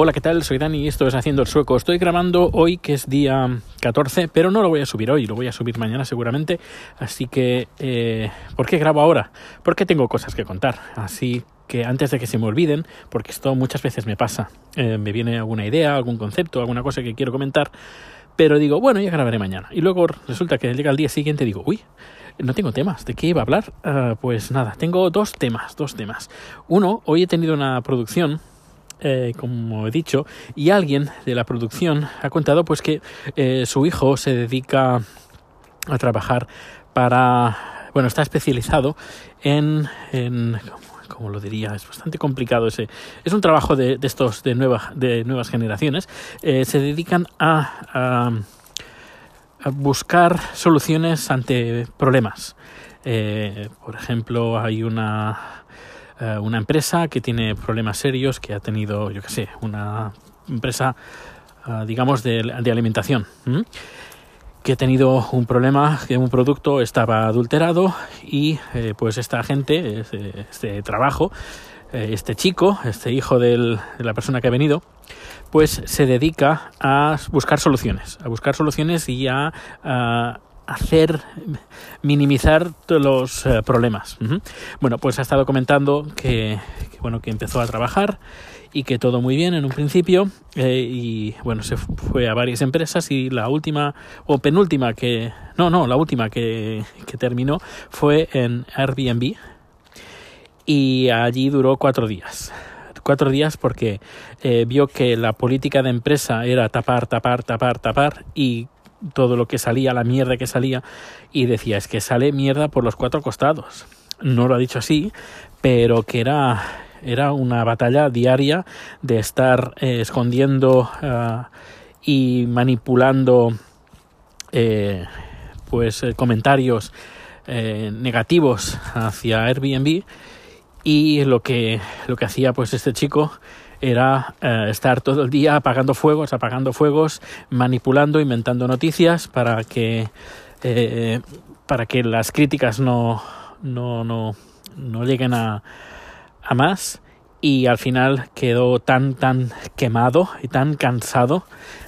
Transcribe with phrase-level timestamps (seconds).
[0.00, 0.44] Hola, ¿qué tal?
[0.44, 1.76] Soy Dani y esto es Haciendo el Sueco.
[1.76, 5.34] Estoy grabando hoy, que es día 14, pero no lo voy a subir hoy, lo
[5.34, 6.60] voy a subir mañana seguramente.
[7.00, 9.32] Así que, eh, ¿por qué grabo ahora?
[9.64, 10.78] Porque tengo cosas que contar.
[10.94, 14.98] Así que antes de que se me olviden, porque esto muchas veces me pasa, eh,
[14.98, 17.72] me viene alguna idea, algún concepto, alguna cosa que quiero comentar,
[18.36, 19.68] pero digo, bueno, ya grabaré mañana.
[19.72, 21.80] Y luego resulta que llega el día siguiente y digo, uy,
[22.38, 23.04] no tengo temas.
[23.04, 23.72] ¿De qué iba a hablar?
[23.82, 26.30] Ah, pues nada, tengo dos temas, dos temas.
[26.68, 28.40] Uno, hoy he tenido una producción
[29.00, 30.26] eh, como he dicho,
[30.56, 33.00] y alguien de la producción ha contado pues que
[33.36, 35.02] eh, su hijo se dedica
[35.86, 36.48] a trabajar
[36.92, 38.96] para, bueno, está especializado
[39.42, 40.58] en, en
[41.08, 42.88] como lo diría, es bastante complicado ese.
[43.24, 46.08] Es un trabajo de, estos de, nueva, de nuevas generaciones.
[46.42, 48.32] Eh, se dedican a,
[49.64, 52.56] a, buscar soluciones ante problemas.
[53.84, 55.64] por ejemplo, hay una
[56.20, 60.12] eh, una empresa que tiene problemas serios, que ha tenido, yo qué sé, una
[60.48, 60.96] empresa,
[61.66, 63.26] eh, digamos, de, alimentación,
[64.64, 70.00] que ha tenido un problema, que un producto estaba adulterado y eh, pues esta gente,
[70.00, 71.30] este, este trabajo,
[71.92, 74.82] este chico, este hijo de la persona que ha venido,
[75.50, 79.52] pues se dedica a buscar soluciones, a buscar soluciones y a
[80.68, 81.20] hacer
[82.02, 84.18] minimizar los eh, problemas.
[84.80, 86.58] Bueno, pues ha estado comentando que,
[87.00, 88.18] bueno que empezó a trabajar
[88.72, 92.60] y que todo muy bien en un principio eh, y bueno se fue a varias
[92.60, 93.94] empresas y la última
[94.26, 99.36] o penúltima que no no la última que, que terminó fue en Airbnb
[100.66, 102.52] y allí duró cuatro días
[103.08, 104.00] cuatro días porque
[104.42, 108.68] eh, vio que la política de empresa era tapar, tapar, tapar, tapar y
[109.12, 110.82] todo lo que salía, la mierda que salía,
[111.32, 113.86] y decía, es que sale mierda por los cuatro costados.
[114.20, 115.12] No lo ha dicho así,
[115.60, 116.62] pero que era,
[117.02, 118.64] era una batalla diaria
[119.02, 121.50] de estar eh, escondiendo ah,
[122.02, 123.52] y manipulando
[124.52, 125.06] eh,
[125.70, 126.92] pues eh, comentarios
[127.50, 130.02] negativos hacia Airbnb
[130.84, 133.32] y lo que lo que hacía pues este chico
[133.80, 140.08] era eh, estar todo el día apagando fuegos, apagando fuegos, manipulando, inventando noticias para que,
[140.62, 141.20] eh,
[141.66, 143.22] para que las críticas no,
[143.62, 144.34] no, no,
[144.76, 145.62] no lleguen a,
[146.42, 147.00] a más
[147.40, 151.44] y al final quedó tan tan quemado y tan cansado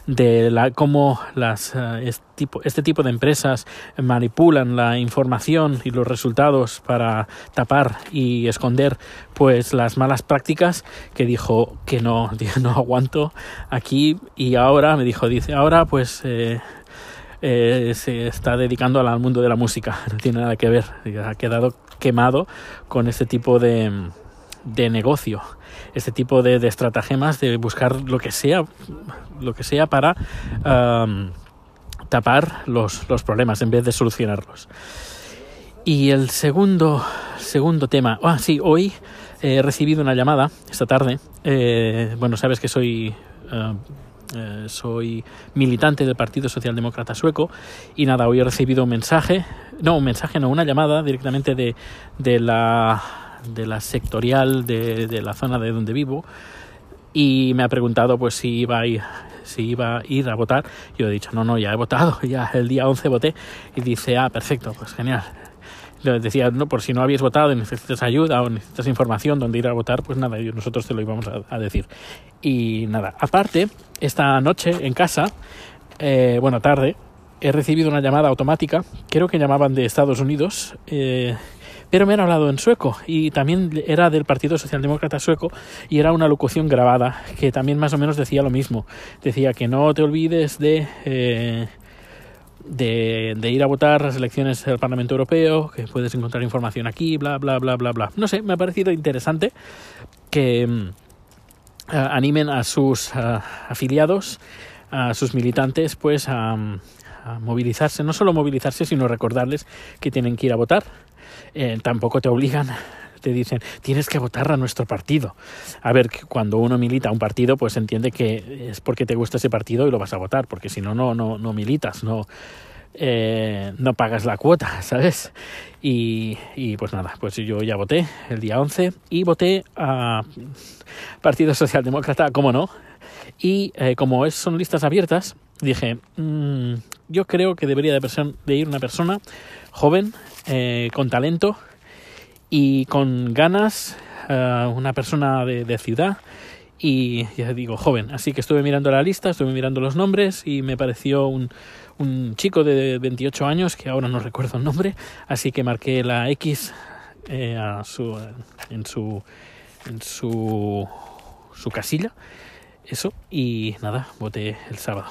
[0.07, 3.67] de la cómo las este, tipo, este tipo de empresas
[3.97, 8.97] manipulan la información y los resultados para tapar y esconder
[9.35, 10.85] pues las malas prácticas
[11.15, 12.31] que dijo que no
[12.61, 13.33] no aguanto
[13.71, 16.61] aquí y ahora me dijo dice ahora pues eh,
[17.43, 20.85] eh, se está dedicando al mundo de la música no tiene nada que ver
[21.25, 22.47] ha quedado quemado
[22.89, 24.11] con este tipo de
[24.65, 25.41] de negocio,
[25.95, 28.65] este tipo de, estratagemas de buscar lo que sea,
[29.41, 30.17] lo que sea para
[32.09, 34.69] tapar los, los, problemas en vez de solucionarlos.
[35.85, 37.05] Y el segundo,
[37.39, 38.93] segundo tema, ah, sí, hoy
[39.43, 41.19] he recibido una llamada esta tarde.
[41.45, 43.15] Eh, bueno, sabes que soy
[44.35, 47.51] eh, soy militante del Partido Socialdemócrata Sueco
[47.97, 49.45] y nada, hoy he recibido un mensaje,
[49.83, 51.75] no, un mensaje, no, una llamada directamente de,
[52.19, 53.03] de la
[53.49, 56.25] de la sectorial de, de, la zona de donde vivo
[57.13, 59.03] y me ha preguntado pues si iba a ir
[59.43, 60.65] si iba a ir a votar.
[60.97, 63.35] Yo he dicho no no ya he votado ya el día 11 voté
[63.75, 65.23] y dice ah perfecto pues genial
[66.03, 69.69] le decía no por si no habías votado necesitas ayuda o necesitas información donde ir
[69.69, 71.87] a votar pues nada nosotros te lo íbamos a, decir
[72.41, 73.69] y nada aparte
[74.01, 75.27] esta noche en casa
[75.99, 76.97] eh, bueno tarde
[77.41, 81.37] he recibido una llamada automática creo que llamaban de Estados Unidos eh,
[81.91, 85.51] pero me han hablado en sueco y también era del Partido Socialdemócrata Sueco
[85.89, 88.87] y era una locución grabada que también más o menos decía lo mismo.
[89.23, 90.89] Decía que no te olvides de...
[91.05, 91.69] Eh,
[92.63, 97.17] de, de, ir a votar las elecciones del Parlamento Europeo, que puedes encontrar información aquí,
[97.17, 98.13] bla, bla, bla, bla, bla.
[98.17, 99.53] No sé, me ha parecido interesante
[100.31, 100.91] que mm,
[101.89, 104.41] animen a sus afiliados,
[104.91, 106.57] a sus militantes, pues a,
[107.25, 109.67] a, movilizarse, no solo movilizarse, sino recordarles
[110.01, 110.85] que tienen que ir a votar
[111.55, 112.69] eh, tampoco te obligan
[113.21, 115.35] te dicen tienes que votar a nuestro partido.
[115.83, 119.37] A ver, cuando uno milita a un partido, pues entiende que es porque te gusta
[119.37, 122.27] ese partido y lo vas a votar, porque si no, no, no, no militas, no,
[122.95, 125.33] eh, no pagas la cuota, ¿sabes?
[125.83, 130.23] Y, y, pues nada, pues yo ya voté el día 11 y voté a
[131.21, 132.69] Partido Socialdemócrata, como no.
[133.39, 136.75] Y eh, como es, son listas abiertas, dije, mm,
[137.11, 139.21] yo creo que debería de, de ir una persona
[139.73, 140.15] joven,
[140.47, 141.57] eh, con talento
[142.49, 143.99] y con ganas,
[144.29, 146.19] eh, una persona de, ciudad
[146.79, 148.11] y ya digo joven.
[148.13, 151.51] Así que estuve mirando la lista, estuve mirando los nombres y me pareció un,
[151.99, 154.95] un chico de 28 años que ahora no recuerdo el nombre,
[155.27, 156.73] así que marqué la X
[157.29, 158.17] eh, a su,
[158.71, 159.23] en su
[159.87, 160.87] en su
[161.73, 162.13] casilla
[162.87, 165.11] eso y nada, voté el sábado.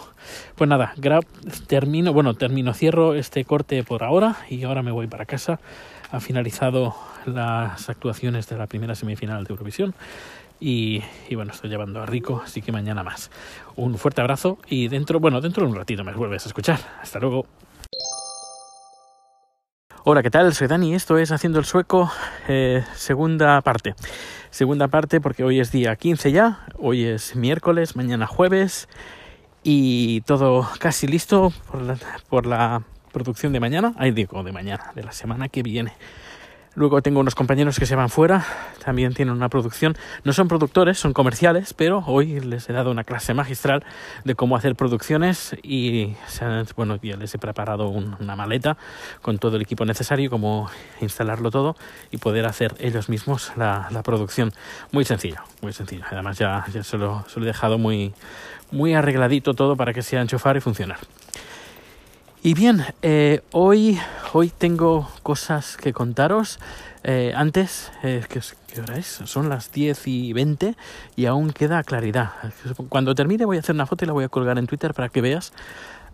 [0.56, 1.26] Pues nada, grab,
[1.68, 5.60] termino, bueno, termino, cierro este corte por ahora y ahora me voy para casa.
[6.12, 6.96] Ha finalizado
[7.26, 9.94] las actuaciones de la primera semifinal de Eurovisión
[10.60, 13.32] y, y, bueno, estoy llevando a Rico, así que mañana más.
[13.76, 16.80] Un fuerte abrazo y dentro, bueno, dentro de un ratito me vuelves a escuchar.
[17.02, 17.46] Hasta luego.
[20.06, 20.54] Hola, ¿qué tal?
[20.54, 22.10] Soy Dani, esto es Haciendo el Sueco,
[22.48, 23.96] eh, segunda parte.
[24.52, 28.90] Segunda parte porque hoy es día 15 ya, hoy es miércoles, mañana jueves
[29.62, 31.98] y todo casi listo por la,
[32.30, 32.82] por la
[33.12, 35.94] producción de mañana, ahí digo, de mañana, de la semana que viene.
[36.80, 38.46] Luego tengo unos compañeros que se van fuera,
[38.82, 39.98] también tienen una producción.
[40.24, 43.84] No son productores, son comerciales, pero hoy les he dado una clase magistral
[44.24, 46.16] de cómo hacer producciones y
[46.78, 48.78] bueno, ya les he preparado una maleta
[49.22, 50.70] con todo el equipo necesario, cómo
[51.02, 51.76] instalarlo todo
[52.12, 54.54] y poder hacer ellos mismos la, producción.
[54.94, 56.06] Muy sencillo, muy sencillo.
[56.10, 58.14] Además ya, ya se, lo, he dejado muy,
[58.72, 61.00] muy arregladito todo para que sea enchufar y funcionar.
[62.42, 64.00] Y bien, eh, hoy,
[64.32, 66.58] hoy tengo cosas que contaros.
[67.04, 68.40] Eh, antes, eh, ¿qué,
[68.80, 69.20] hora es?
[69.26, 70.76] Son las 10 y 20
[71.18, 72.32] y aún queda claridad.
[72.88, 75.10] Cuando termine voy a hacer una foto y la voy a colgar en Twitter para
[75.10, 75.52] que veas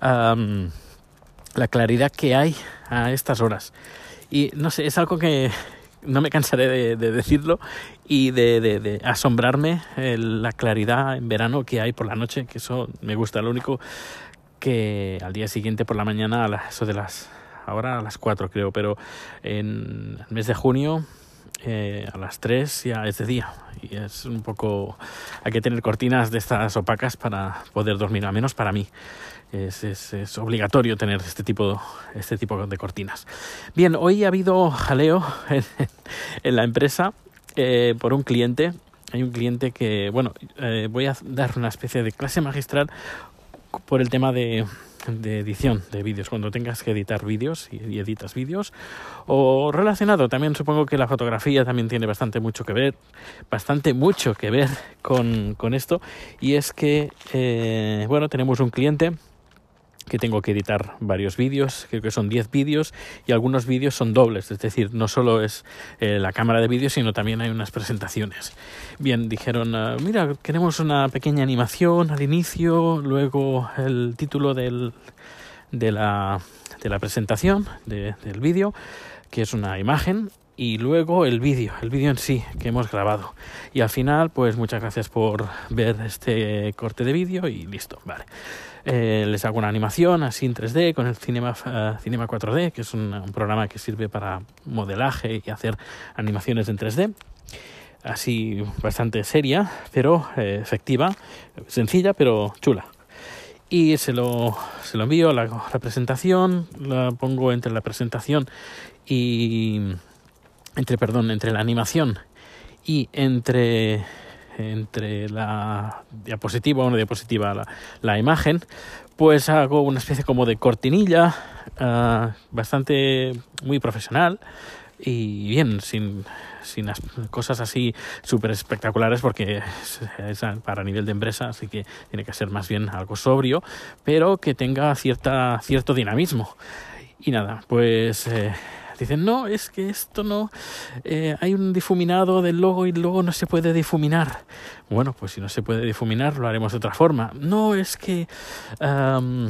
[0.01, 2.55] la claridad que hay
[2.89, 3.71] a estas horas.
[4.31, 5.51] Y no sé, es algo que
[6.01, 7.59] no me cansaré de, decirlo
[8.07, 12.89] y de, de asombrarme la claridad en verano que hay por la noche, que eso
[13.01, 13.43] me gusta.
[13.43, 13.79] Lo único
[14.65, 17.29] que al día siguiente por la mañana, a eso de las,
[17.67, 18.97] ahora a las 4 creo, pero
[19.43, 21.05] en el mes de junio
[21.63, 23.53] eh, a las 3 ya es de día.
[23.83, 24.97] Y es un poco
[25.43, 28.87] hay que tener cortinas de estas opacas para poder dormir al menos para mí.
[29.51, 31.79] Es, es, obligatorio tener este tipo
[32.15, 33.27] este tipo de cortinas.
[33.75, 35.63] Bien hoy ha habido jaleo en,
[36.41, 37.13] en la empresa
[37.55, 38.73] eh, por un cliente.
[39.13, 42.89] Hay un cliente que bueno eh, voy a dar una especie de clase magistral
[43.85, 44.65] por el tema de,
[45.23, 48.73] edición de vídeos, cuando tengas que editar vídeos y, editas vídeos.
[49.27, 52.95] O relacionado, también supongo que la fotografía también tiene bastante mucho que ver,
[53.49, 54.69] bastante mucho que ver
[55.01, 56.01] con, con esto.
[56.39, 59.13] Y es que, eh, bueno, tenemos un cliente
[60.07, 62.93] que tengo que editar varios vídeos, creo que son 10 vídeos
[63.25, 65.65] y algunos vídeos son dobles, es decir, no solo es
[65.99, 68.53] eh, la cámara de vídeo, sino también hay unas presentaciones.
[68.99, 74.93] Bien, dijeron, ah, mira, queremos una pequeña animación al inicio, luego el título del,
[75.71, 76.39] de, la,
[76.81, 78.73] de la presentación del vídeo,
[79.31, 83.33] que es una imagen, y luego el vídeo, el vídeo en sí que hemos grabado.
[83.73, 88.25] Y al final, pues muchas gracias por ver este corte de vídeo y listo, vale.
[88.87, 91.55] Eh, les hago una animación así en 3D con el Cinema,
[92.01, 95.75] Cinema 4D, que es un, un, programa que sirve para modelaje y hacer
[96.15, 97.13] animaciones en 3D.
[98.03, 101.15] Así bastante seria, pero eh, efectiva,
[101.65, 102.85] sencilla, pero chula.
[103.67, 108.47] Y se lo, se lo envío, la, la presentación, la pongo entre la presentación
[109.07, 109.95] y
[110.75, 112.19] entre, perdón, entre la animación
[112.85, 114.05] y entre
[114.57, 117.67] entre la diapositiva, una diapositiva, la,
[118.01, 118.61] la imagen,
[119.15, 121.35] pues hago una especie como de cortinilla
[121.79, 123.33] uh, bastante
[123.63, 124.39] muy profesional
[124.99, 126.25] y bien, sin,
[126.63, 126.91] sin
[127.29, 127.93] cosas así
[128.23, 132.67] súper espectaculares porque es, es, para nivel de empresa, así que tiene que ser más
[132.67, 133.63] bien algo sobrio,
[134.03, 136.55] pero que tenga cierta, cierto dinamismo.
[137.19, 138.53] Y nada, pues eh,
[138.97, 140.49] Dicen, no, es que esto no,
[141.03, 144.45] eh, hay un difuminado del logo y el logo no se puede difuminar.
[144.89, 147.31] Bueno, pues si no se puede difuminar, lo haremos de otra forma.
[147.39, 148.27] No, es que
[148.79, 149.49] um,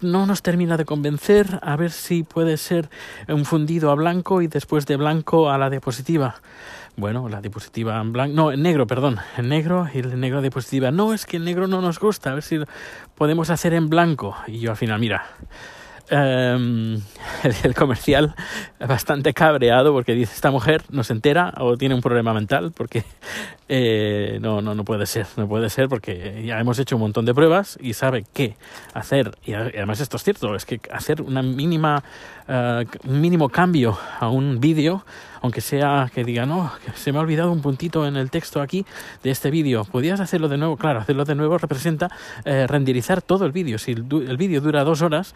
[0.00, 2.88] no nos termina de convencer, a ver si puede ser
[3.28, 6.36] un fundido a blanco y después de blanco a la diapositiva.
[6.96, 10.92] Bueno, la diapositiva en blanco, no, en negro, perdón, en negro y el negro diapositiva.
[10.92, 12.60] No, es que el negro no nos gusta, a ver si
[13.16, 14.36] podemos hacer en blanco.
[14.46, 15.24] Y yo al final, mira,
[16.10, 17.00] Um,
[17.64, 18.34] el, comercial
[18.78, 23.04] bastante cabreado porque dice esta mujer no se entera o tiene un problema mental porque
[23.66, 27.24] eh, no, no, no puede ser, no puede ser porque ya hemos hecho un montón
[27.24, 28.56] de pruebas y sabe que
[28.92, 32.02] hacer, y además esto es cierto, es que hacer una mínima,
[32.46, 35.06] uh, un mínimo cambio a un vídeo,
[35.40, 38.60] aunque sea que diga, no, que se me ha olvidado un puntito en el texto
[38.60, 38.84] aquí
[39.22, 42.10] de este vídeo, podías hacerlo de nuevo, claro, hacerlo de nuevo representa
[42.44, 45.34] eh, renderizar todo el vídeo, si el, el vídeo dura dos horas,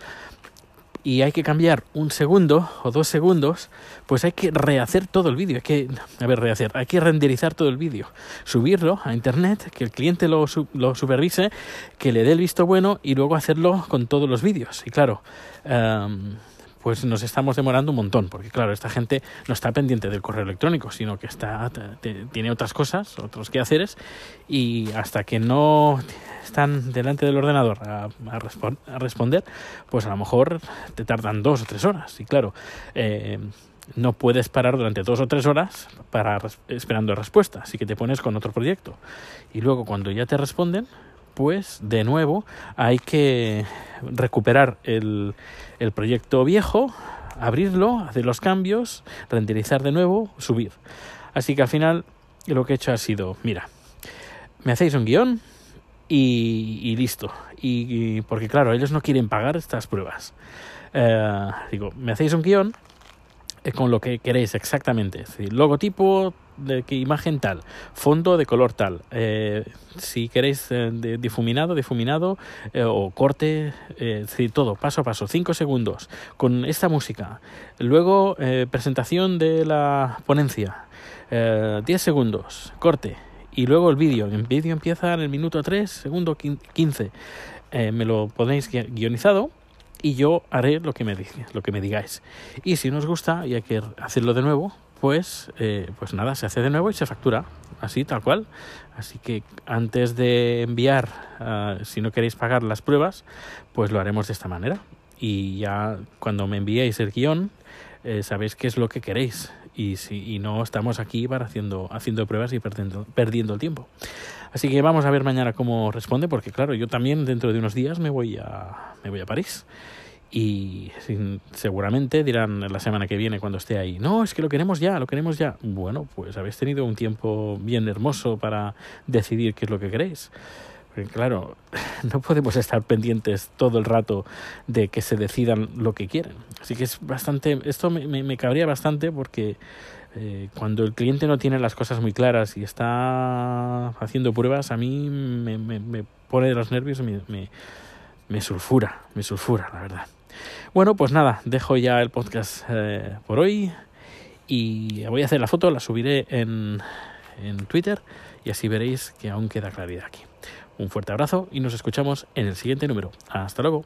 [1.09, 3.71] y hay que cambiar un segundo o dos segundos,
[4.05, 5.89] pues hay que rehacer todo el vídeo, hay que,
[6.21, 8.09] a ver, rehacer, hay que renderizar todo el vídeo,
[8.45, 11.51] subirlo a internet, que el cliente lo, lo supervise,
[11.97, 14.83] que le dé el visto bueno y luego hacerlo con todos los vídeos.
[14.85, 15.23] Y claro,
[15.65, 16.35] um,
[16.83, 20.45] pues nos estamos demorando un montón, porque claro, esta gente no está pendiente del correo
[20.45, 21.71] electrónico, sino que está
[22.33, 23.97] tiene otras cosas, otros quehaceres,
[24.49, 25.99] y hasta que no
[26.43, 28.09] están delante del ordenador a,
[28.99, 29.45] responder,
[29.91, 30.61] pues a lo mejor
[30.95, 32.19] te tardan dos o tres horas.
[32.21, 32.55] Y claro,
[32.95, 33.39] eh,
[33.97, 38.21] no puedes parar durante dos o tres horas para esperando respuesta, así que te pones
[38.21, 38.97] con otro proyecto.
[39.53, 40.87] Y luego cuando ya te responden,
[41.39, 43.65] pues de nuevo hay que
[44.03, 45.37] recuperar el,
[45.79, 46.93] el proyecto viejo,
[47.39, 50.73] abrirlo, hacer los cambios, renderizar de nuevo, subir.
[51.35, 52.05] Así que al final
[52.49, 53.69] lo que he hecho ha sido, mira,
[54.65, 55.41] me hacéis un guion
[56.09, 57.31] y, listo.
[57.63, 60.35] Y, porque claro, ellos no quieren pagar estas pruebas.
[60.93, 62.73] Eh, digo, me hacéis un guion
[63.63, 65.21] eh, con lo que queréis exactamente.
[65.21, 67.61] Es decir, logotipo de qué imagen tal,
[67.95, 69.01] fondo de color tal.
[69.11, 69.65] Eh,
[69.97, 70.69] si queréis
[71.19, 72.39] difuminado, difuminado
[72.75, 77.41] o corte, decir, todo paso a paso, cinco segundos con esta música.
[77.79, 78.37] Luego
[78.71, 80.85] presentación de la ponencia,
[81.31, 83.17] 10 segundos, corte
[83.59, 84.27] y luego el vídeo.
[84.27, 87.11] El vídeo empieza en el minuto 3, segundo 15.
[87.73, 89.51] Eh, me lo ponéis guionizado
[90.01, 91.17] y yo haré lo que me,
[91.53, 92.23] lo que me digáis.
[92.63, 96.35] Y si no os gusta y hay que hacerlo de nuevo, pues, eh, pues nada,
[96.35, 97.45] se hace de nuevo y se factura.
[97.81, 98.47] Así, tal cual.
[98.97, 103.25] Así que antes de enviar, ah, si no queréis pagar las pruebas,
[103.73, 104.81] pues lo haremos de esta manera.
[105.21, 107.51] Y ya cuando me enviéis el guion,
[108.05, 111.89] eh, sabéis qué es lo que queréis y, si, y no estamos aquí para haciendo,
[111.93, 113.89] haciendo pruebas y perdiendo, perdiendo el tiempo.
[114.53, 117.75] Así que vamos a ver mañana cómo responde, porque claro, yo también dentro de unos
[117.75, 119.65] días me voy a, me voy a París.
[120.31, 120.93] Y
[121.53, 124.99] seguramente dirán la semana que viene cuando esté ahí, no, es que lo queremos ya,
[124.99, 125.57] lo queremos ya.
[125.63, 128.75] Bueno, pues habéis tenido un tiempo bien hermoso para
[129.07, 130.31] decidir qué es lo que queréis
[131.07, 131.57] claro,
[132.13, 134.25] no podemos estar pendientes todo el rato
[134.67, 136.33] de que se decidan lo que quieren.
[136.61, 139.57] Así que es bastante, esto me, me, cabría bastante porque
[140.17, 144.77] eh, cuando el cliente no tiene las cosas muy claras y está haciendo pruebas, a
[144.77, 147.49] mí me, me pone de los nervios me,
[148.29, 150.07] me, sulfura, me sulfura, la verdad.
[150.75, 153.73] Bueno, pues nada, dejo ya el podcast eh, por hoy
[154.47, 156.81] y voy a hacer la foto, la subiré en,
[157.43, 158.01] en Twitter
[158.45, 160.23] y así veréis que aún queda claridad aquí.
[160.79, 163.13] Un fuerte abrazo y nos escuchamos en el siguiente número.
[163.29, 163.85] Hasta luego.